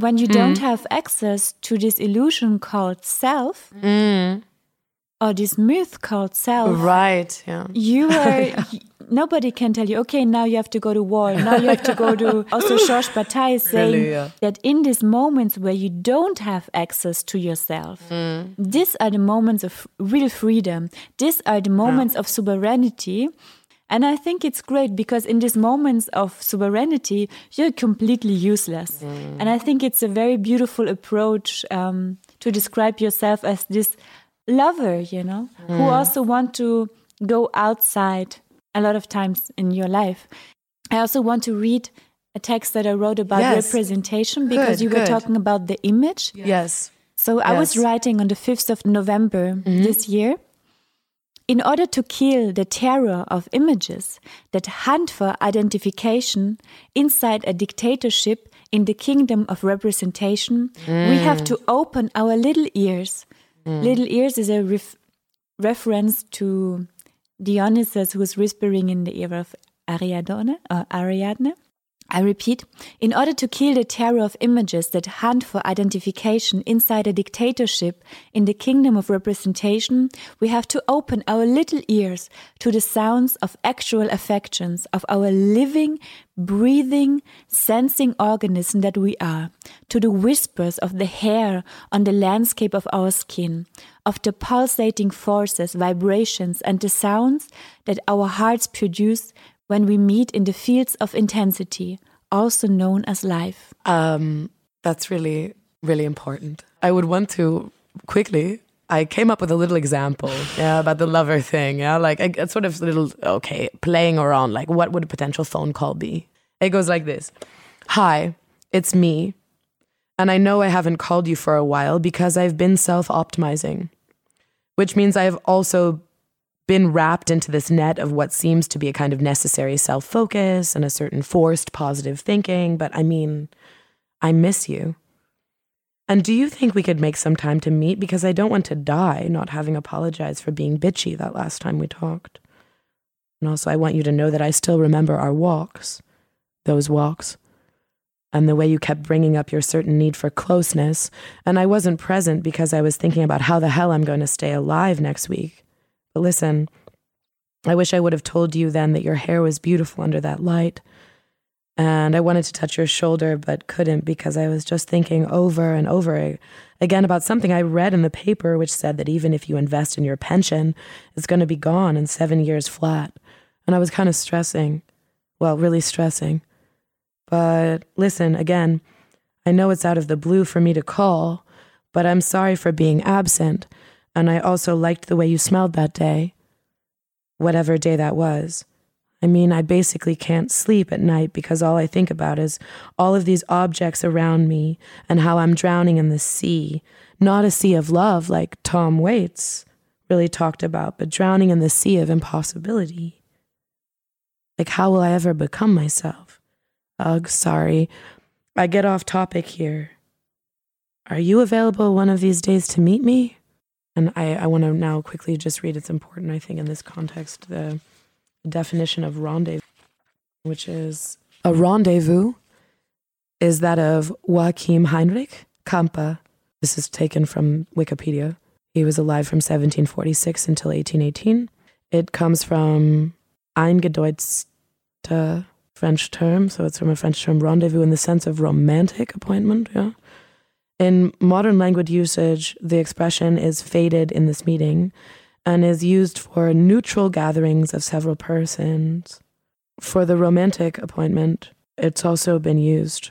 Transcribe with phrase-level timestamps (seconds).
[0.00, 3.72] when you don't have access to this illusion called self
[5.22, 7.42] or this myth called self, Right.
[7.46, 7.66] Yeah.
[7.74, 11.34] you are y- nobody can tell you okay now you have to go to war
[11.34, 14.30] now you have to go to also Georges Bataille is saying Really, yeah.
[14.40, 18.54] that in these moments where you don't have access to yourself Mm.
[18.56, 23.28] these are the moments of real freedom these are the moments of sovereignty
[23.90, 29.02] and I think it's great because in these moments of sovereignty, you're completely useless.
[29.02, 29.36] Mm.
[29.40, 33.96] And I think it's a very beautiful approach um, to describe yourself as this
[34.48, 35.92] lover, you know, who Mm.
[35.98, 36.88] also want to
[37.26, 38.36] go outside
[38.74, 40.26] a lot of times in your life.
[40.90, 41.90] I also want to read
[42.34, 43.66] a text that I wrote about Yes.
[43.66, 45.08] representation because Good, you were good.
[45.08, 46.32] talking about the image.
[46.34, 46.90] Yes.
[47.16, 50.36] So I was writing on the 5th of November this year.
[51.50, 54.20] In order to kill the terror of images
[54.52, 56.58] that hunt for identification
[56.94, 61.24] inside a dictatorship in the kingdom of representation, we mm.
[61.24, 63.26] have to open our little ears.
[63.66, 63.82] Mm.
[63.82, 64.94] Little ears is a ref-
[65.58, 66.86] reference to
[67.42, 69.56] Dionysus who's whispering in the ear of
[69.88, 71.54] Ariadne, or Ariadne.
[72.10, 72.64] I repeat,
[73.00, 78.02] in order to kill the terror of images that hunt for identification inside a dictatorship
[78.32, 80.08] in the kingdom of representation,
[80.40, 85.30] we have to open our little ears to the sounds of actual affections of our
[85.30, 86.00] living,
[86.36, 89.50] breathing, sensing organism that we are,
[89.88, 93.66] to the whispers of the hair on the landscape of our skin,
[94.04, 97.48] of the pulsating forces, vibrations, and the sounds
[97.84, 99.32] that our hearts produce
[99.70, 102.00] when we meet in the fields of intensity,
[102.32, 103.72] also known as life.
[103.86, 104.50] Um,
[104.82, 106.64] that's really, really important.
[106.82, 107.70] I would want to
[108.08, 108.58] quickly.
[108.88, 112.32] I came up with a little example, yeah, about the lover thing, yeah, like a,
[112.42, 116.26] a sort of little, okay, playing around, like what would a potential phone call be?
[116.60, 117.30] It goes like this:
[117.90, 118.34] Hi,
[118.72, 119.34] it's me,
[120.18, 123.88] and I know I haven't called you for a while because I've been self-optimizing,
[124.74, 126.00] which means I've also
[126.70, 130.04] been wrapped into this net of what seems to be a kind of necessary self
[130.04, 132.76] focus and a certain forced positive thinking.
[132.76, 133.48] But I mean,
[134.22, 134.94] I miss you.
[136.06, 137.98] And do you think we could make some time to meet?
[137.98, 141.80] Because I don't want to die not having apologized for being bitchy that last time
[141.80, 142.38] we talked.
[143.40, 146.00] And also, I want you to know that I still remember our walks,
[146.66, 147.36] those walks,
[148.32, 151.10] and the way you kept bringing up your certain need for closeness.
[151.44, 154.28] And I wasn't present because I was thinking about how the hell I'm going to
[154.28, 155.64] stay alive next week.
[156.14, 156.68] But listen,
[157.66, 160.42] I wish I would have told you then that your hair was beautiful under that
[160.42, 160.80] light.
[161.76, 165.72] And I wanted to touch your shoulder, but couldn't because I was just thinking over
[165.72, 166.38] and over
[166.80, 169.96] again about something I read in the paper, which said that even if you invest
[169.96, 170.74] in your pension,
[171.16, 173.12] it's going to be gone in seven years flat.
[173.66, 174.82] And I was kind of stressing.
[175.38, 176.42] Well, really stressing.
[177.28, 178.80] But listen, again,
[179.46, 181.46] I know it's out of the blue for me to call,
[181.92, 183.66] but I'm sorry for being absent.
[184.14, 186.34] And I also liked the way you smelled that day,
[187.38, 188.64] whatever day that was.
[189.22, 192.58] I mean, I basically can't sleep at night because all I think about is
[192.98, 194.78] all of these objects around me
[195.08, 196.82] and how I'm drowning in the sea.
[197.20, 199.66] Not a sea of love like Tom Waits
[200.08, 203.22] really talked about, but drowning in the sea of impossibility.
[204.58, 206.40] Like, how will I ever become myself?
[206.98, 207.88] Ugh, sorry.
[208.56, 209.92] I get off topic here.
[211.08, 213.38] Are you available one of these days to meet me?
[214.00, 216.80] And I, I want to now quickly just read, it's important, I think, in this
[216.80, 217.80] context, the
[218.48, 219.60] definition of rendezvous,
[220.42, 222.32] which is a rendezvous
[223.40, 226.18] is that of Joachim Heinrich Campe.
[226.62, 228.36] This is taken from Wikipedia.
[228.72, 231.50] He was alive from 1746 until 1818.
[231.90, 233.12] It comes from
[233.54, 235.44] eingedeutete
[235.74, 239.68] French term, so it's from a French term rendezvous in the sense of romantic appointment,
[239.74, 239.90] yeah.
[240.80, 244.94] In modern language usage, the expression is faded in this meeting
[245.44, 249.20] and is used for neutral gatherings of several persons.
[249.78, 253.10] For the romantic appointment, it's also been used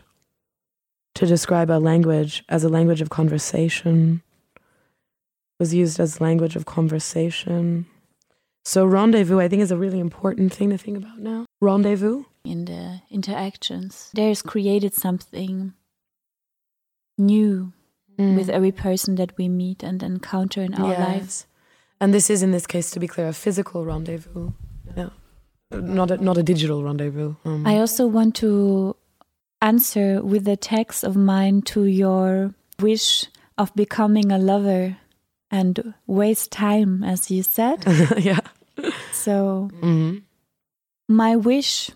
[1.13, 4.23] to describe a language as a language of conversation.
[4.55, 4.61] It
[5.59, 7.85] was used as language of conversation.
[8.66, 11.46] So rendezvous, I think, is a really important thing to think about now.
[11.61, 12.23] Rendezvous.
[12.43, 15.73] In the interactions, there's created something
[17.19, 17.73] new
[18.17, 20.99] with every person that we meet and encounter in our Yes.
[20.99, 21.47] lives.
[22.01, 24.51] And this is, in this case, to be clear, a physical rendezvous.
[24.97, 25.09] Yeah.
[25.71, 27.35] Not a, not a digital rendezvous.
[27.45, 28.95] Um, I also want to
[29.61, 33.25] answer with a text of mine to your wish
[33.57, 34.97] of becoming a lover
[35.51, 37.83] and waste time, as you said.
[38.17, 38.39] yeah.
[39.13, 40.23] So, Mhm.
[41.07, 41.91] my wish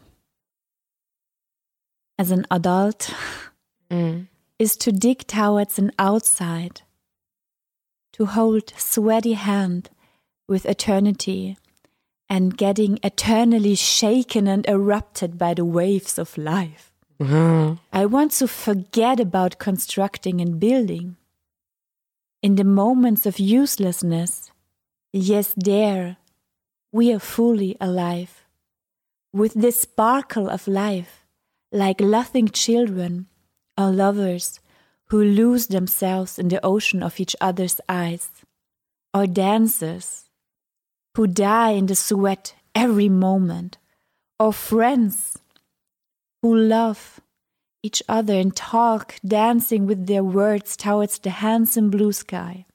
[2.20, 3.14] as an adult
[3.92, 4.28] Mm.
[4.60, 6.82] Is to dig towards an outside,
[8.14, 9.90] to hold sweaty hand
[10.48, 11.58] with eternity
[12.30, 16.92] and getting eternally shaken and erupted by the waves of life.
[17.20, 17.80] Mhm.
[17.92, 21.18] I want to forget about constructing and building.
[22.42, 24.52] In the moments of uselessness,
[25.12, 26.18] yes, there,
[26.92, 28.46] we are fully alive.
[29.32, 31.26] With this sparkle of life,
[31.72, 33.28] like laughing children
[33.78, 34.60] or lovers
[35.08, 38.30] who lose themselves in the ocean of each other's eyes,
[39.14, 40.26] or dancers
[41.16, 43.78] who die in the sweat every moment,
[44.40, 45.38] or friends
[46.42, 47.20] who love
[47.84, 52.66] each other and talk, dancing with their words towards the handsome blue sky.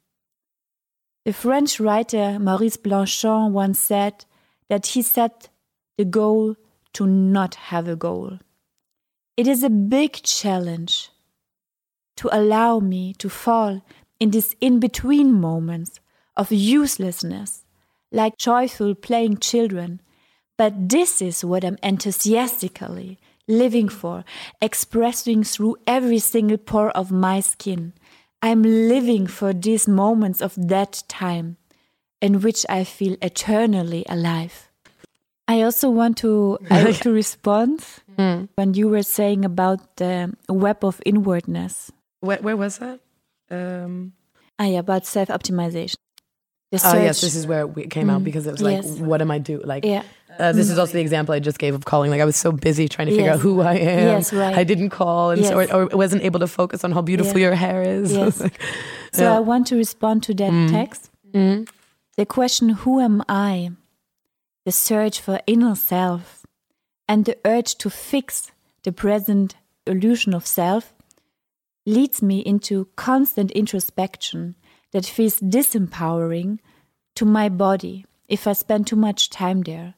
[1.24, 4.24] The French writer Maurice Blanchot once said
[4.68, 5.48] that he set
[5.96, 6.56] the goal
[6.94, 8.38] to not have a goal.
[9.38, 11.11] It is a big challenge
[12.17, 13.82] to allow me to fall
[14.19, 16.00] in these in between moments
[16.37, 17.64] of uselessness,
[18.11, 20.00] like joyful playing children.
[20.56, 24.25] But this is what I'm enthusiastically living for,
[24.61, 27.93] expressing through every single pore of my skin.
[28.43, 31.58] I'm living for these moments of that time
[32.20, 34.69] in which I feel eternally alive.
[35.46, 37.84] I also want to, I want to respond
[38.19, 41.93] when you were saying about the web of inwardness.
[42.20, 43.00] Where, where was that?
[43.50, 44.12] Um,
[44.61, 45.94] Ah, yeah, about self optimization.
[46.85, 48.99] Oh, yes, this is where it came out because it was like, Yes.
[48.99, 49.59] what am I do?
[49.65, 50.03] Like, Yeah.
[50.38, 52.11] uh, this is also the example I just gave of calling.
[52.11, 53.37] Like, I was so busy trying to figure Yes.
[53.37, 54.09] out who I am.
[54.19, 54.55] Yes, right.
[54.55, 57.47] I didn't call, and so, or, or wasn't able to focus on how beautiful Yeah.
[57.47, 58.12] your hair is.
[58.12, 58.41] Yes.
[58.43, 58.61] Like,
[59.12, 59.37] So Yeah.
[59.37, 61.09] I want to respond to that text.
[61.32, 61.67] mm,
[62.19, 63.70] The question, Who am I?
[64.67, 66.38] The search for inner self
[67.08, 68.52] and the urge to fix
[68.82, 69.56] the present
[69.87, 70.93] illusion of self
[71.87, 74.55] leads me into constant introspection
[74.93, 76.58] that feels disempowering
[77.14, 79.94] to my body if I spend too much time there.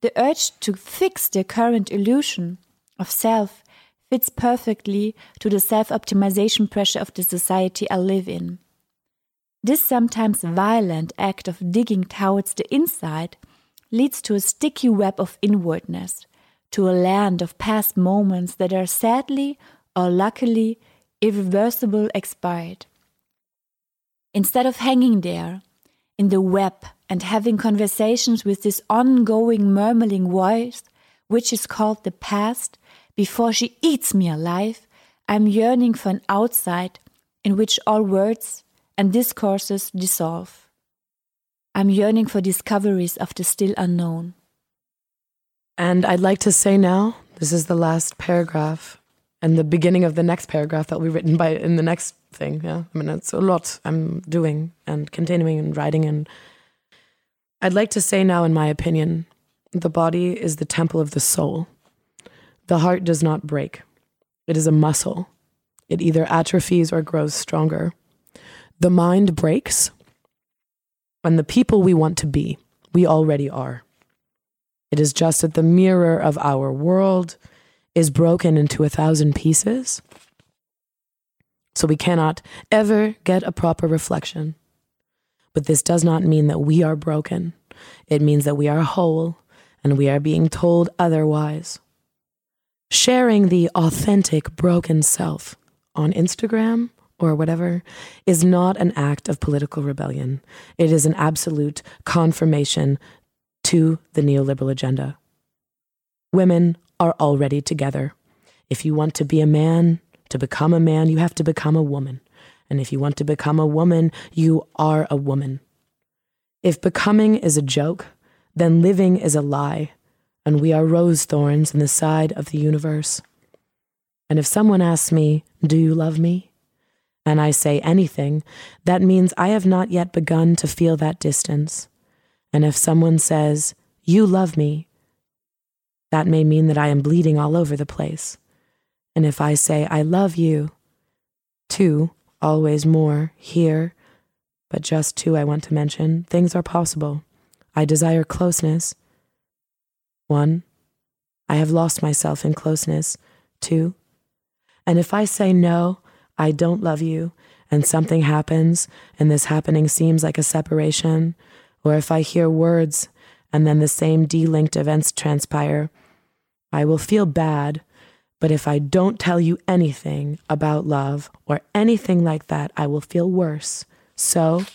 [0.00, 2.58] The urge to fix the current illusion
[2.98, 3.64] of self
[4.10, 8.58] fits perfectly to the self optimization pressure of the society I live in.
[9.62, 13.36] This sometimes violent act of digging towards the inside
[13.90, 16.26] leads to a sticky web of inwardness,
[16.74, 19.56] to a land of past moments that are sadly
[19.94, 20.76] or luckily
[21.20, 22.84] irreversible expired.
[24.34, 25.62] Instead of hanging there
[26.18, 30.82] in the web and having conversations with this ongoing murmuring voice,
[31.28, 32.76] which is called the past,
[33.14, 34.84] before she eats me alive,
[35.28, 36.98] I'm yearning for an outside
[37.44, 38.64] in which all words
[38.98, 40.68] and discourses dissolve.
[41.72, 44.34] I'm yearning for discoveries of the still unknown.
[45.76, 49.00] And I'd like to say now, this is the last paragraph
[49.42, 52.14] and the beginning of the next paragraph that will be written by in the next
[52.32, 52.60] thing.
[52.64, 52.84] Yeah.
[52.94, 56.04] I mean, it's a lot I'm doing and continuing and writing.
[56.04, 56.28] And
[57.60, 59.26] I'd like to say now, in my opinion,
[59.72, 61.66] the body is the temple of the soul.
[62.68, 63.82] The heart does not break,
[64.46, 65.28] it is a muscle.
[65.86, 67.92] It either atrophies or grows stronger.
[68.80, 69.90] The mind breaks,
[71.22, 72.56] and the people we want to be,
[72.94, 73.83] we already are.
[74.94, 77.36] It is just that the mirror of our world
[77.96, 80.00] is broken into a thousand pieces.
[81.74, 84.54] So we cannot ever get a proper reflection.
[85.52, 87.54] But this does not mean that we are broken.
[88.06, 89.36] It means that we are whole
[89.82, 91.80] and we are being told otherwise.
[92.92, 95.56] Sharing the authentic broken self
[95.96, 97.82] on Instagram or whatever
[98.26, 100.40] is not an act of political rebellion.
[100.78, 102.96] It is an absolute confirmation
[103.64, 105.18] to the neoliberal agenda.
[106.32, 108.14] Women are already together.
[108.70, 111.76] If you want to be a man, to become a man, you have to become
[111.76, 112.20] a woman.
[112.70, 115.60] And if you want to become a woman, you are a woman.
[116.62, 118.06] If becoming is a joke,
[118.56, 119.92] then living is a lie,
[120.46, 123.20] and we are rose thorns in the side of the universe.
[124.30, 126.50] And if someone asks me, Do you love me?
[127.26, 128.42] and I say anything,
[128.84, 131.88] that means I have not yet begun to feel that distance.
[132.54, 134.86] And if someone says, You love me,
[136.12, 138.38] that may mean that I am bleeding all over the place.
[139.16, 140.70] And if I say, I love you,
[141.68, 143.94] two, always more, here,
[144.70, 147.24] but just two I want to mention, things are possible.
[147.74, 148.94] I desire closeness.
[150.28, 150.62] One,
[151.48, 153.16] I have lost myself in closeness.
[153.60, 153.94] Two,
[154.86, 155.98] and if I say no,
[156.38, 157.32] I don't love you,
[157.68, 158.86] and something happens,
[159.18, 161.34] and this happening seems like a separation,
[161.84, 163.08] or if I hear words
[163.52, 165.90] and then the same delinked events transpire,
[166.72, 167.82] I will feel bad,
[168.40, 173.00] But if I don't tell you anything about love or anything like that, I will
[173.00, 173.86] feel worse.
[174.16, 174.66] So,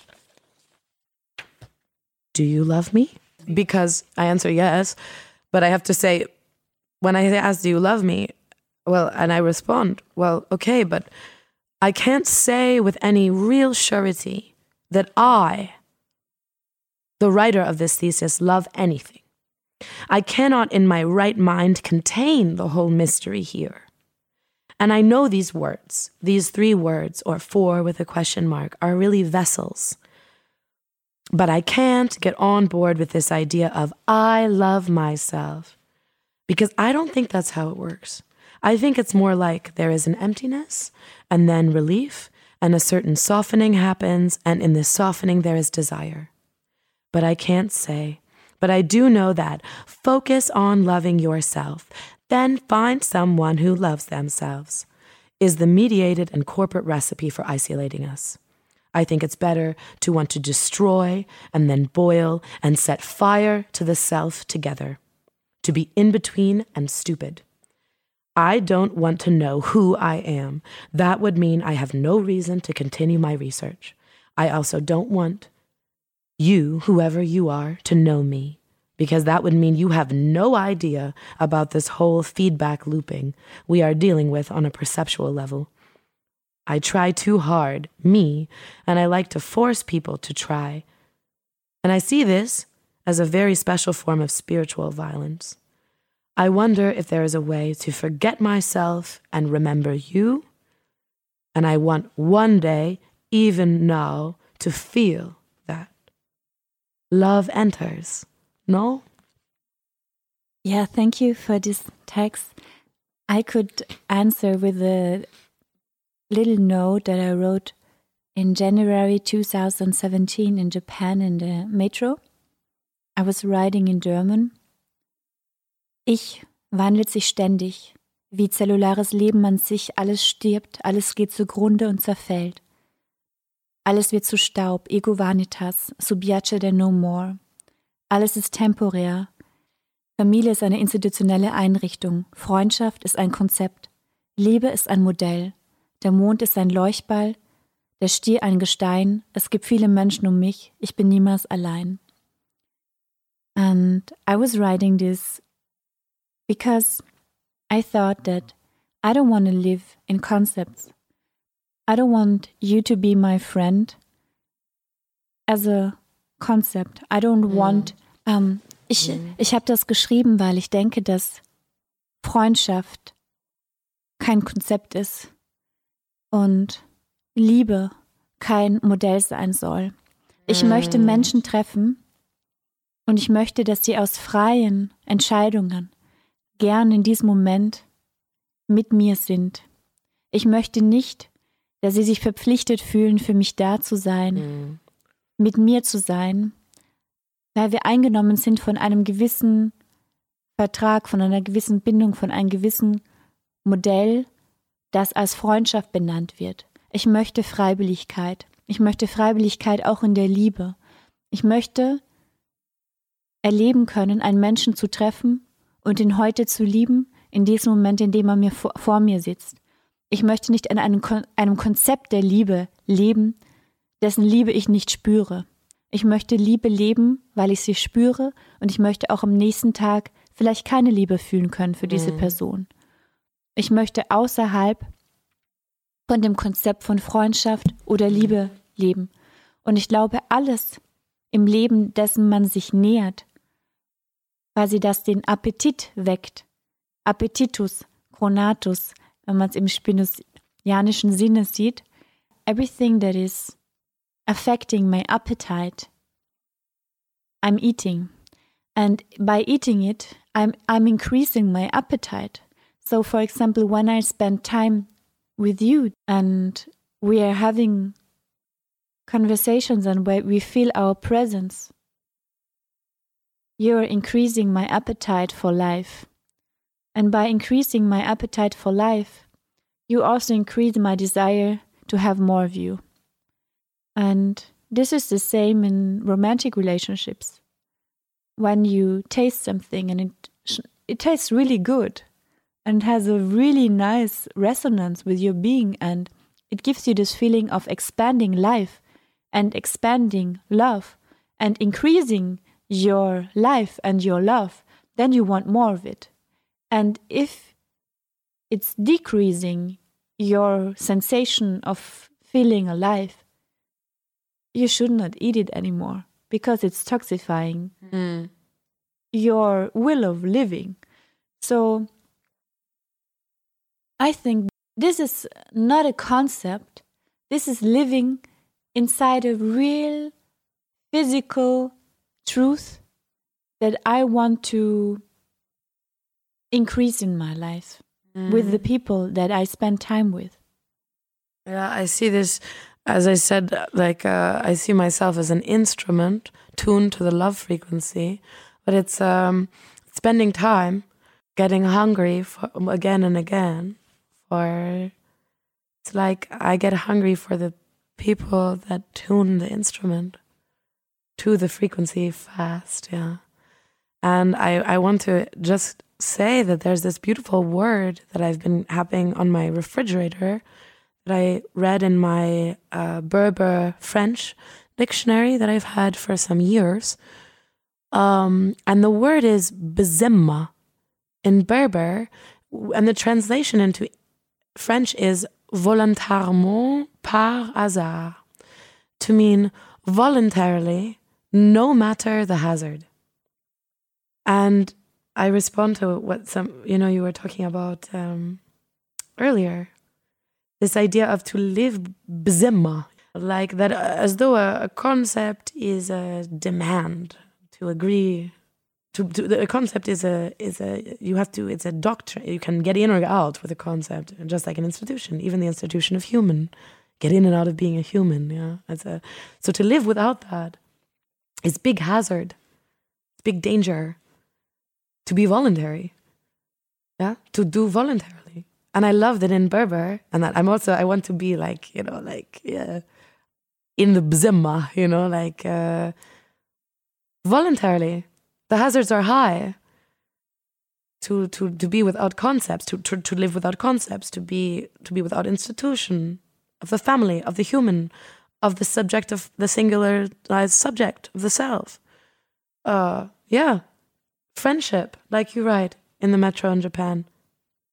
[2.34, 3.14] do you love me?
[3.54, 4.96] Because I answer yes,
[5.52, 6.26] but I have to say,
[7.00, 8.30] when I ask, Do you love me?
[8.88, 11.08] Well, and I respond, Well, okay, but
[11.80, 14.56] I can't say with any real surety
[14.90, 15.74] that I,
[17.20, 19.22] the writer of this thesis, love anything.
[20.10, 23.84] I cannot in my right mind contain the whole mystery here.
[24.80, 28.96] And I know these words, these three words, or four with a question mark, are
[28.96, 29.98] really vessels.
[31.32, 35.78] But I can't get on board with this idea of I love myself
[36.48, 38.24] because I don't think that's how it works.
[38.64, 40.92] I think it's more like there is an emptiness
[41.30, 42.30] and then relief,
[42.62, 46.30] and a certain softening happens, and in this softening, there is desire.
[47.12, 48.20] But I can't say.
[48.60, 51.90] But I do know that focus on loving yourself,
[52.30, 54.86] then find someone who loves themselves,
[55.40, 58.38] is the mediated and corporate recipe for isolating us.
[58.94, 63.84] I think it's better to want to destroy and then boil and set fire to
[63.84, 65.00] the self together,
[65.64, 67.42] to be in between and stupid.
[68.36, 70.62] I don't want to know who I am.
[70.94, 73.96] That would mean I have no reason to continue my research.
[74.38, 75.50] I also don't want
[76.40, 78.60] you, whoever you are, to know me,
[78.98, 83.36] because that would mean you have no idea about this whole feedback looping
[83.68, 85.70] we are dealing with on a perceptual level.
[86.66, 88.48] I try too hard, me,
[88.88, 90.84] and I like to force people to try.
[91.84, 92.68] And I see this
[93.06, 95.58] as a very special form of spiritual violence.
[96.38, 100.46] I wonder if there is a way to forget myself and remember you.
[101.54, 103.00] And I want one day,
[103.32, 105.39] even now, to feel.
[107.12, 108.26] Love enters.
[108.68, 109.04] No?
[110.64, 112.54] Yeah, thank you for this text.
[113.28, 115.26] I could answer with a
[116.30, 117.74] little note that I wrote
[118.36, 122.20] in January 2017 in Japan in the metro.
[123.18, 124.52] I was writing in German
[126.12, 127.94] Ich wandelt sich ständig,
[128.32, 132.64] wie zellulares Leben an sich, alles stirbt, alles geht zugrunde und zerfällt.
[133.90, 137.40] Alles wird zu Staub, ego vanitas, subiace de no more.
[138.08, 139.30] Alles ist temporär.
[140.16, 143.90] Familie ist eine institutionelle Einrichtung, Freundschaft ist ein Konzept,
[144.38, 145.54] Liebe ist ein Modell,
[146.04, 147.36] der Mond ist ein Leuchtball,
[148.00, 151.98] der Stier ein Gestein, es gibt viele Menschen um mich, ich bin niemals allein.
[153.56, 155.42] And I was writing this
[156.48, 157.02] because
[157.74, 158.54] I thought that
[159.04, 160.92] I don't want to live in concepts.
[161.90, 163.96] I don't want you to be my friend
[165.48, 165.98] as a
[166.40, 167.02] concept.
[167.10, 167.56] I don't mm.
[167.56, 167.96] want.
[168.28, 169.34] Um, ich mm.
[169.40, 171.42] ich habe das geschrieben, weil ich denke, dass
[172.24, 173.16] Freundschaft
[174.20, 175.34] kein Konzept ist
[176.30, 176.84] und
[177.34, 177.90] Liebe
[178.38, 179.92] kein Modell sein soll.
[180.46, 180.68] Ich mm.
[180.68, 182.04] möchte Menschen treffen
[183.08, 185.90] und ich möchte, dass sie aus freien Entscheidungen
[186.60, 187.84] gern in diesem Moment
[188.68, 189.64] mit mir sind.
[190.30, 191.32] Ich möchte nicht,
[191.82, 194.80] dass sie sich verpflichtet fühlen, für mich da zu sein, mhm.
[195.38, 196.54] mit mir zu sein,
[197.56, 199.74] weil wir eingenommen sind von einem gewissen
[200.58, 203.02] Vertrag, von einer gewissen Bindung, von einem gewissen
[203.64, 204.26] Modell,
[204.92, 206.68] das als Freundschaft benannt wird.
[206.92, 208.48] Ich möchte Freiwilligkeit.
[208.68, 210.76] Ich möchte Freiwilligkeit auch in der Liebe.
[211.30, 212.02] Ich möchte
[213.42, 215.48] erleben können, einen Menschen zu treffen
[215.82, 219.22] und ihn heute zu lieben, in diesem Moment, in dem er mir vor, vor mir
[219.22, 219.59] sitzt.
[220.10, 221.02] Ich möchte nicht in einem,
[221.36, 223.40] einem Konzept der Liebe leben,
[224.02, 225.46] dessen Liebe ich nicht spüre.
[225.92, 230.12] Ich möchte Liebe leben, weil ich sie spüre und ich möchte auch am nächsten Tag
[230.34, 232.18] vielleicht keine Liebe fühlen können für diese mhm.
[232.18, 232.68] Person.
[233.56, 234.86] Ich möchte außerhalb
[236.08, 239.10] von dem Konzept von Freundschaft oder Liebe leben.
[239.64, 240.82] Und ich glaube, alles
[241.32, 243.26] im Leben, dessen man sich nähert,
[244.56, 246.46] quasi das den Appetit weckt.
[247.04, 248.94] Appetitus, Chronatus,
[249.30, 251.84] wenn man es im spinozianischen Sinne sieht.
[252.46, 253.56] Everything that is
[254.26, 255.88] affecting my appetite,
[257.44, 258.10] I'm eating.
[258.76, 262.42] And by eating it, I'm, I'm increasing my appetite.
[262.80, 264.88] So, for example, when I spend time
[265.38, 266.66] with you and
[267.00, 267.94] we are having
[269.06, 271.72] conversations and where we feel our presence,
[273.60, 276.08] you're increasing my appetite for life.
[277.00, 279.26] And by increasing my appetite for life,
[279.88, 282.80] you also increase my desire to have more of you.
[283.96, 287.40] And this is the same in romantic relationships.
[288.36, 290.30] When you taste something and it
[290.90, 292.02] it tastes really good,
[292.66, 296.10] and has a really nice resonance with your being and
[296.52, 298.82] it gives you this feeling of expanding life
[299.32, 300.98] and expanding love
[301.40, 304.66] and increasing your life and your love,
[304.98, 306.10] then you want more of it.
[306.72, 307.56] And if
[308.50, 309.78] it's decreasing
[310.18, 313.24] your sensation of feeling alive,
[314.54, 318.30] you should not eat it anymore because it's toxifying Mm.
[319.12, 320.76] your will of living.
[321.42, 321.88] So
[324.00, 326.84] I think this is not a concept,
[327.30, 328.20] this is living
[328.76, 330.12] inside a real
[330.92, 331.74] physical
[332.26, 332.80] truth
[333.60, 335.02] that I want to
[336.52, 337.82] increase in my life
[338.32, 340.38] with the people that I spend time with.
[341.46, 342.40] Yeah, I see this,
[342.86, 347.38] as I said, like uh, I see myself as an instrument tuned to the love
[347.38, 348.22] frequency,
[348.66, 349.48] but it's um,
[349.94, 350.84] spending time
[351.36, 353.78] getting hungry for again and again.
[354.28, 354.92] For
[355.82, 357.54] it's like I get hungry for the
[357.98, 360.18] people that tune the instrument
[361.18, 362.90] to the frequency fast.
[362.92, 363.18] Yeah,
[364.04, 368.66] and I I want to just say that there's this beautiful word that I've been
[368.70, 370.42] having on my refrigerator
[371.06, 374.36] that I read in my uh, Berber French
[374.78, 376.98] dictionary that I've had for some years.
[377.92, 380.50] Um, and the word is bezimma
[381.24, 382.10] in Berber,
[382.52, 383.90] and the translation into
[384.56, 388.16] French is volontairement par hasard,
[389.00, 389.52] to mean
[389.86, 391.00] voluntarily,
[391.34, 392.86] no matter the hazard.
[394.26, 394.74] And
[395.20, 398.40] I respond to what some, you know, you were talking about um,
[399.20, 399.68] earlier.
[400.62, 405.90] This idea of to live bzimma, like that, uh, as though a, a concept is
[405.90, 407.18] a demand
[407.52, 408.32] to agree.
[408.94, 412.26] To, to the concept is a is a you have to it's a doctrine.
[412.26, 415.48] You can get in or out with a concept just like an institution even the
[415.48, 416.50] institution of human.
[417.00, 418.56] Get in and out of being a human yeah.
[418.68, 419.00] It's a
[419.40, 420.58] so to live without that
[421.44, 422.34] is big hazard
[423.24, 424.00] big danger
[425.10, 425.94] to be voluntary.
[427.00, 428.46] Yeah to do voluntarily.
[428.74, 431.64] And i love that in berber and that i'm also i want to be like
[431.76, 432.82] you know like yeah
[433.84, 435.92] in the bzimma you know like uh
[437.26, 438.06] voluntarily.
[438.50, 439.56] The hazards are high
[441.02, 444.94] to to to be without concepts to, to to live without concepts to be to
[444.94, 446.20] be without institution
[446.62, 447.92] of the family of the human
[448.42, 451.80] of the subject of the singularized subject of the self.
[452.66, 453.60] Uh yeah
[454.40, 457.06] friendship like you write in the metro in japan.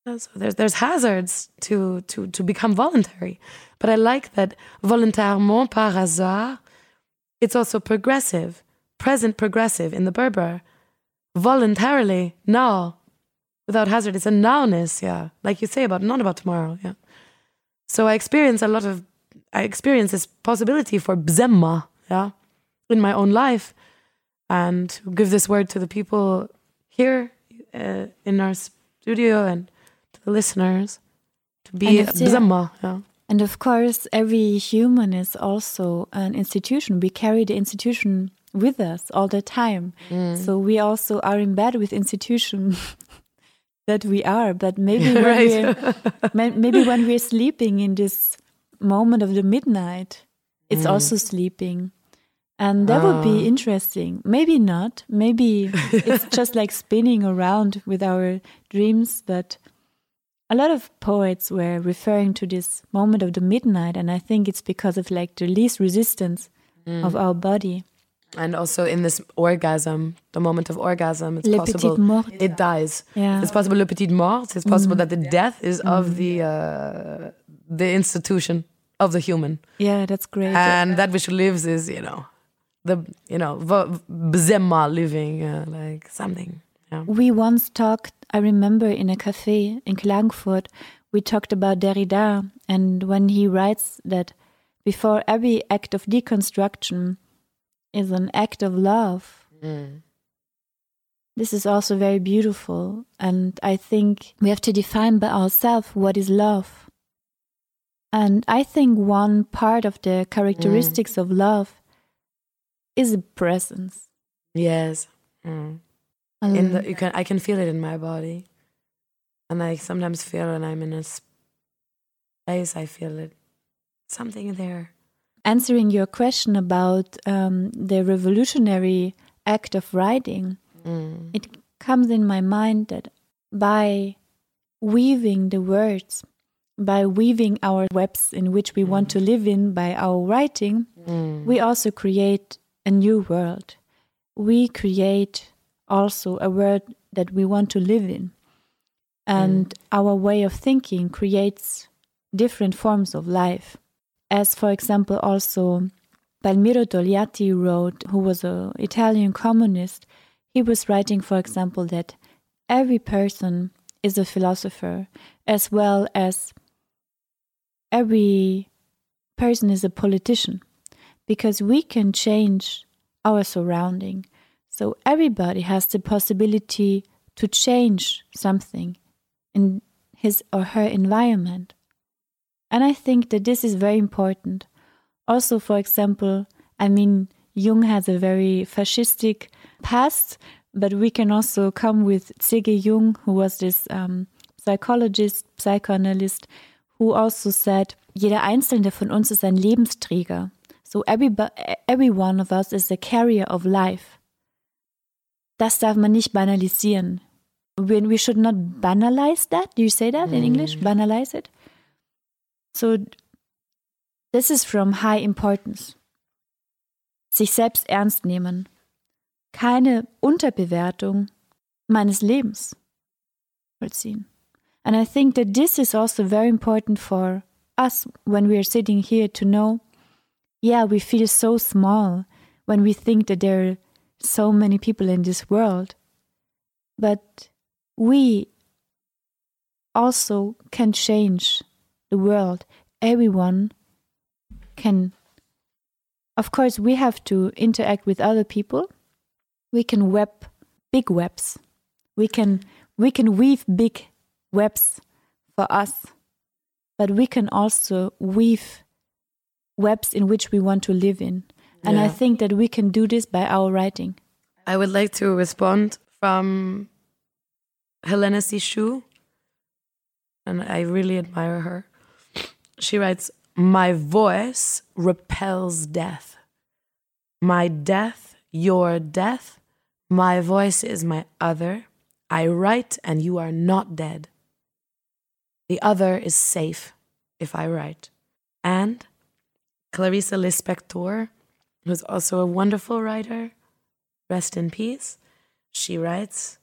[0.04, 3.40] So there's there's hazards to to to become voluntary.
[3.78, 6.58] But i like that volontairement par hasard
[7.40, 8.62] it's also progressive
[8.98, 10.62] present progressive in the berber.
[11.36, 12.98] Voluntarily now
[13.66, 15.30] without hazard it's a nowness yeah.
[15.42, 16.94] Like you say about not about tomorrow yeah.
[17.88, 19.04] So i experience a lot of
[19.52, 22.30] i experience this possibility for bzemma yeah
[22.88, 23.74] in my own life.
[24.48, 26.48] And give this word to the people
[26.96, 27.30] here
[27.74, 29.70] uh, in our studio and
[30.12, 30.98] to the listeners
[31.64, 32.68] to be And it's, uh, yeah.
[32.82, 37.00] yeah And of course, every human is also an institution.
[37.00, 39.92] We carry the institution with us all the time.
[40.10, 40.36] Mm.
[40.36, 42.76] So we also are in bed with institution
[43.86, 44.54] that we are.
[44.54, 45.76] But maybe when Right.
[46.32, 48.36] we're, maybe when we're sleeping in this
[48.80, 50.24] moment of the midnight,
[50.70, 50.90] it's mm.
[50.90, 51.90] also sleeping.
[52.58, 53.48] And that would be ah.
[53.48, 54.22] interesting.
[54.24, 55.04] Maybe not.
[55.08, 58.40] Maybe it's just like spinning around with our
[58.70, 59.22] dreams.
[59.26, 59.58] But
[60.48, 63.96] a lot of poets were referring to this moment of the midnight.
[63.96, 66.48] And I think it's because of like the least resistance
[66.86, 67.04] mm.
[67.04, 67.84] of our body.
[68.36, 72.26] and also in this orgasm the moment of orgasm it's Le possible mort.
[72.40, 73.40] it dies Yeah.
[73.42, 74.98] it's possible le petit mort it's possible mm.
[74.98, 76.16] that the death is of mm.
[76.16, 77.30] the uh,
[77.68, 78.64] the institution
[78.98, 80.54] of the human Yeah, that's great.
[80.54, 82.26] and that which lives is you know
[82.86, 82.96] the
[83.28, 83.52] you know
[84.34, 86.50] bzemma living uh, like something
[86.92, 90.66] yeah We once talked, I remember in a cafe in Klagenfurt,
[91.12, 94.32] we talked about Derrida, and when he writes that
[94.84, 97.16] before every act of deconstruction
[97.92, 99.48] is an act of love,
[101.36, 103.04] this is also very beautiful.
[103.18, 106.88] And I think we have to define by ourselves what is love.
[108.12, 111.74] And I think one part of the characteristics of love
[112.96, 114.08] is a presence.
[114.54, 115.08] yes
[115.46, 115.78] Mm.
[116.42, 118.44] In the you can I can feel it in my body,
[119.48, 123.32] and I sometimes feel when I'm in a space I feel it
[124.08, 124.90] something there.
[125.44, 129.14] answering your question about um, the revolutionary
[129.46, 131.30] act of writing, Mm.
[131.32, 131.46] it
[131.78, 133.08] comes in my mind that
[133.52, 134.16] by
[134.80, 136.24] weaving the words,
[136.78, 140.86] by weaving our webs in which we want to live in by our writing,
[141.46, 143.76] we also create a new world.
[144.36, 145.52] We create
[145.88, 148.30] also a world that we want to live in.
[149.26, 149.78] And mm.
[149.90, 151.88] our way of thinking creates
[152.34, 153.76] different forms of life.
[154.30, 155.90] As, for example, also
[156.44, 160.06] Palmiro Togliatti wrote, who was an Italian communist,
[160.54, 162.14] he was writing, for example, that
[162.68, 163.72] every person
[164.02, 165.08] is a philosopher,
[165.46, 166.52] as well as
[167.90, 168.68] every
[169.36, 170.62] person is a politician,
[171.26, 172.84] because we can change
[173.24, 174.26] our surrounding.
[174.70, 177.04] So everybody has the possibility
[177.36, 178.96] to change something
[179.54, 179.82] in
[180.16, 181.74] his or her environment.
[182.70, 184.66] And I think that this is very important.
[185.28, 186.46] Also, for example,
[186.78, 189.48] I mean, Jung has a very fascistic
[189.82, 190.38] past,
[190.74, 192.74] but we can also come with C.G.
[192.74, 194.26] Jung, who was this um,
[194.58, 196.46] psychologist, psychoanalyst,
[196.98, 200.50] who also said, jeder einzelne von uns ist ein Lebensträger.
[200.96, 201.28] So every,
[201.86, 204.18] every one of us is a carrier of life.
[205.58, 207.20] Das darf man nicht banalisieren.
[207.78, 209.74] When we should not banalize that.
[209.74, 210.78] Do you say that in English?
[210.78, 210.84] Mm.
[210.84, 211.50] Banalize it?
[212.72, 212.96] So
[214.32, 215.96] this is from high importance.
[217.30, 218.66] Sich selbst ernst nehmen.
[219.52, 221.28] Keine Unterbewertung
[221.88, 222.74] meines Lebens
[223.82, 224.24] vollziehen.
[224.82, 227.42] And I think that this is also very important for
[227.76, 229.80] us when we are sitting here to know
[230.66, 232.24] yeah, we feel so small
[232.64, 233.76] when we think that there are
[234.18, 235.94] so many people in this world.
[236.98, 237.48] But
[237.96, 238.48] we
[239.94, 241.62] also can change
[242.10, 242.66] the world.
[243.00, 243.70] Everyone
[244.74, 245.12] can.
[246.36, 248.90] Of course, we have to interact with other people.
[249.72, 250.30] We can web
[250.90, 251.58] big webs.
[252.16, 252.60] We can
[252.98, 254.06] we can weave big
[254.52, 255.00] webs
[255.54, 255.92] for us,
[256.98, 258.82] but we can also weave
[259.76, 261.44] webs in which we want to live in.
[261.84, 264.18] And I think that we can do this by our writing.
[264.66, 266.88] I would like to respond from
[268.04, 269.04] Hélène Cixous,
[270.44, 271.86] and I really admire her.
[272.80, 276.36] She writes, My voice repels death.
[277.40, 279.60] My death, your death.
[280.10, 281.84] My voice is my other.
[282.28, 284.28] I write, and you are not dead.
[285.68, 286.92] The other is safe
[287.38, 288.10] if I write.
[288.64, 289.06] And
[289.92, 291.28] Clarice Lispector,
[291.84, 293.52] who's also a wonderful writer,
[294.28, 295.18] rest in peace.
[295.72, 296.58] She writes,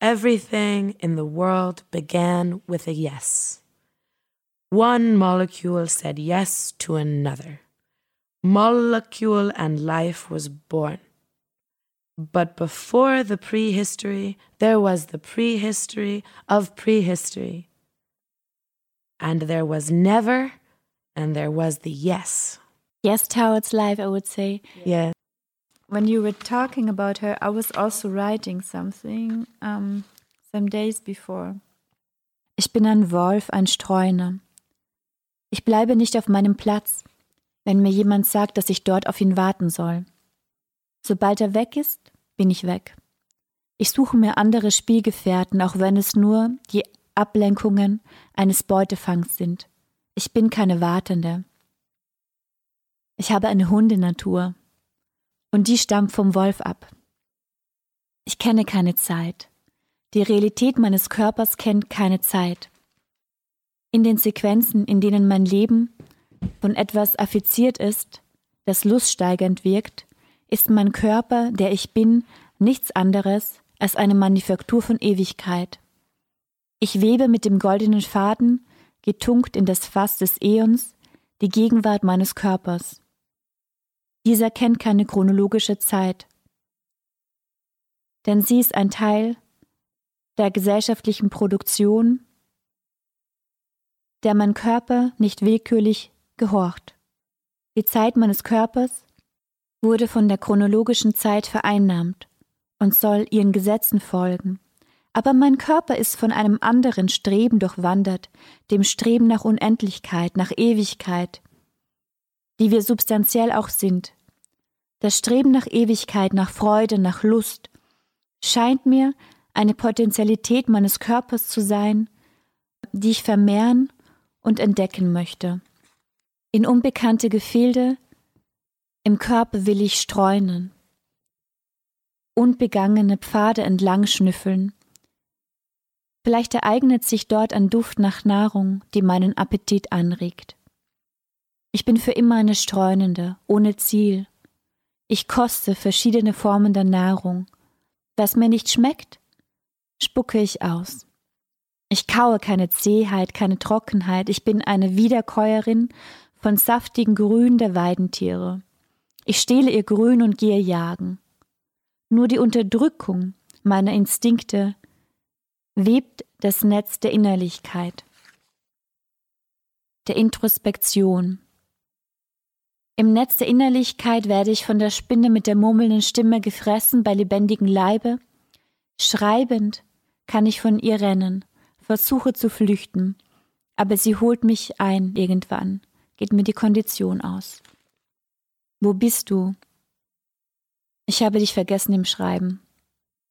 [0.00, 3.62] Everything in the world began with a yes.
[4.70, 7.60] One molecule said yes to another.
[8.42, 11.00] Molecule and life was born.
[12.16, 17.70] But before the prehistory, there was the prehistory of prehistory.
[19.18, 20.52] And there was never,
[21.16, 22.58] and there was the yes.
[23.02, 24.60] Yes, towards life, I would say.
[24.84, 25.12] Yeah.
[25.88, 30.04] When you were talking about her, I was also writing something um,
[30.52, 31.60] some days before.
[32.56, 34.40] Ich bin ein Wolf, ein Streuner.
[35.50, 37.04] Ich bleibe nicht auf meinem Platz,
[37.64, 40.04] wenn mir jemand sagt, dass ich dort auf ihn warten soll.
[41.06, 42.00] Sobald er weg ist,
[42.36, 42.96] bin ich weg.
[43.78, 46.82] Ich suche mir andere Spielgefährten, auch wenn es nur die
[47.14, 48.00] Ablenkungen
[48.34, 49.68] eines Beutefangs sind.
[50.14, 51.44] Ich bin keine Wartende.
[53.20, 54.54] Ich habe eine Hundenatur.
[55.50, 56.88] Und die stammt vom Wolf ab.
[58.24, 59.50] Ich kenne keine Zeit.
[60.14, 62.70] Die Realität meines Körpers kennt keine Zeit.
[63.90, 65.92] In den Sequenzen, in denen mein Leben
[66.60, 68.22] von etwas affiziert ist,
[68.66, 70.06] das luststeigernd wirkt,
[70.46, 72.24] ist mein Körper, der ich bin,
[72.60, 75.80] nichts anderes als eine Manufaktur von Ewigkeit.
[76.78, 78.64] Ich webe mit dem goldenen Faden,
[79.02, 80.94] getunkt in das Fass des Äons,
[81.40, 83.02] die Gegenwart meines Körpers.
[84.26, 86.26] Dieser kennt keine chronologische Zeit,
[88.26, 89.36] denn sie ist ein Teil
[90.36, 92.26] der gesellschaftlichen Produktion,
[94.22, 96.94] der mein Körper nicht willkürlich gehorcht.
[97.76, 99.04] Die Zeit meines Körpers
[99.80, 102.28] wurde von der chronologischen Zeit vereinnahmt
[102.78, 104.58] und soll ihren Gesetzen folgen.
[105.12, 108.30] Aber mein Körper ist von einem anderen Streben durchwandert,
[108.70, 111.40] dem Streben nach Unendlichkeit, nach Ewigkeit,
[112.58, 114.12] die wir substanziell auch sind.
[115.00, 117.70] Das Streben nach Ewigkeit, nach Freude, nach Lust
[118.42, 119.14] scheint mir
[119.54, 122.08] eine Potentialität meines Körpers zu sein,
[122.92, 123.92] die ich vermehren
[124.40, 125.60] und entdecken möchte.
[126.52, 127.96] In unbekannte Gefilde
[129.04, 130.72] im Körper will ich streunen,
[132.34, 134.72] unbegangene Pfade entlang schnüffeln,
[136.28, 140.56] Vielleicht ereignet sich dort ein Duft nach Nahrung, die meinen Appetit anregt.
[141.72, 144.26] Ich bin für immer eine Streunende, ohne Ziel.
[145.06, 147.46] Ich koste verschiedene Formen der Nahrung.
[148.16, 149.20] Was mir nicht schmeckt,
[150.02, 151.06] spucke ich aus.
[151.90, 155.88] Ich kaue keine Zähheit, keine Trockenheit, ich bin eine Wiederkäuerin
[156.36, 158.62] von saftigen Grün der Weidentiere.
[159.24, 161.18] Ich stehle ihr Grün und gehe jagen.
[162.10, 164.74] Nur die Unterdrückung meiner Instinkte
[165.74, 168.04] webt das Netz der Innerlichkeit,
[170.06, 171.40] der Introspektion.
[172.98, 177.14] Im Netz der Innerlichkeit werde ich von der Spinne mit der murmelnden Stimme gefressen bei
[177.14, 178.18] lebendigem Leibe.
[179.00, 179.84] Schreibend
[180.26, 181.44] kann ich von ihr rennen,
[181.80, 183.14] versuche zu flüchten,
[183.76, 185.80] aber sie holt mich ein irgendwann,
[186.16, 187.62] geht mir die Kondition aus.
[188.80, 189.54] Wo bist du?
[191.06, 192.66] Ich habe dich vergessen im Schreiben.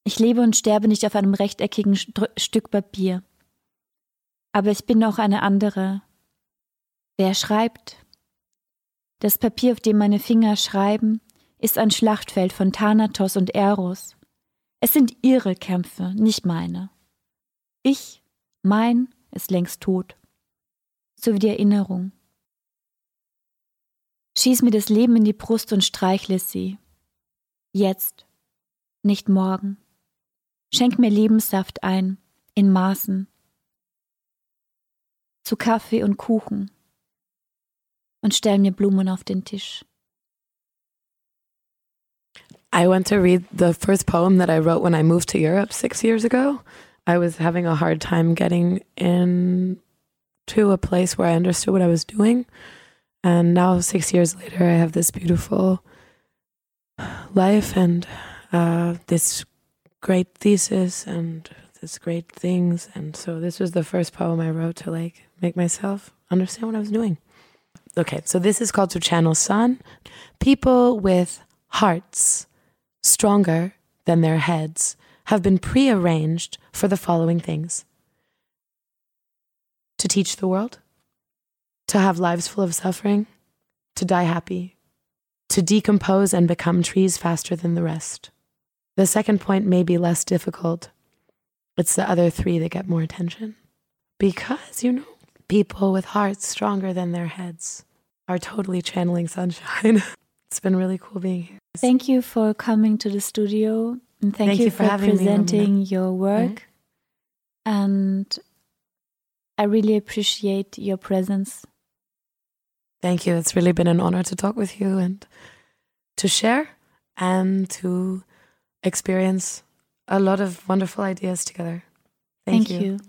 [0.05, 3.21] Ich lebe und sterbe nicht auf einem rechteckigen St Stück Papier.
[4.53, 6.03] Aber ich bin auch eine andere.
[7.17, 7.97] Wer schreibt?
[9.19, 11.21] Das Papier, auf dem meine Finger schreiben,
[11.57, 14.15] ist ein Schlachtfeld von Thanatos und Eros.
[14.79, 16.91] Es sind ihre Kämpfe, nicht meine.
[17.81, 18.21] Ich,
[18.61, 20.15] mein, ist längst tot.
[21.15, 22.11] So wie die Erinnerung.
[24.37, 26.77] Schieß mir das Leben in die Brust und streichle sie.
[27.71, 28.27] Jetzt,
[29.01, 29.77] nicht morgen.
[30.71, 32.19] Schenk mir Lebenssaft ein,
[32.53, 33.27] in Maßen.
[35.43, 36.69] Zu Kaffee und Kuchen.
[38.27, 39.85] Und stell mir Blumen auf den Tisch.
[42.73, 45.71] I want to read the first poem that I wrote when I moved to Europe
[45.71, 46.59] six years ago.
[47.07, 49.79] I was having a hard time getting in
[50.47, 52.45] to a place where I understood what I was doing.
[53.23, 55.81] And now, six years later, I have this beautiful
[57.33, 58.05] life and
[58.51, 59.45] uh, this
[60.01, 62.89] great thesis and this great things.
[62.93, 66.75] And so, this was the first poem I wrote to like make myself understand what
[66.75, 67.19] I was doing.
[67.97, 69.81] Okay, so this is called To Channel Sun.
[70.39, 72.45] People with hearts
[73.01, 73.73] stronger
[74.05, 77.85] than their heads have been prearranged for the following things
[79.97, 80.77] to teach the world,
[81.87, 83.25] to have lives full of suffering,
[83.95, 84.77] to die happy,
[85.49, 88.29] to decompose and become trees faster than the rest.
[88.95, 90.91] The second point may be less difficult.
[91.77, 93.55] It's the other three that get more attention.
[94.19, 95.03] Because, you know,
[95.47, 97.85] people with hearts stronger than their heads
[98.27, 100.03] are totally channeling sunshine.
[100.51, 101.59] it's been really cool being here.
[101.77, 105.09] Thank you for coming to the studio and thank, Thank you, you for for, having
[105.11, 106.51] me, presenting your work.
[106.51, 106.61] Mhm.
[107.65, 108.39] And
[109.57, 111.65] I really appreciate your presence.
[113.01, 113.35] Thank you.
[113.35, 115.25] It's really been an honor to talk with you and
[116.17, 116.69] to share
[117.15, 118.23] and to
[118.83, 119.63] experience
[120.07, 121.83] a lot of wonderful ideas together.
[122.45, 122.99] Thank, Thank you.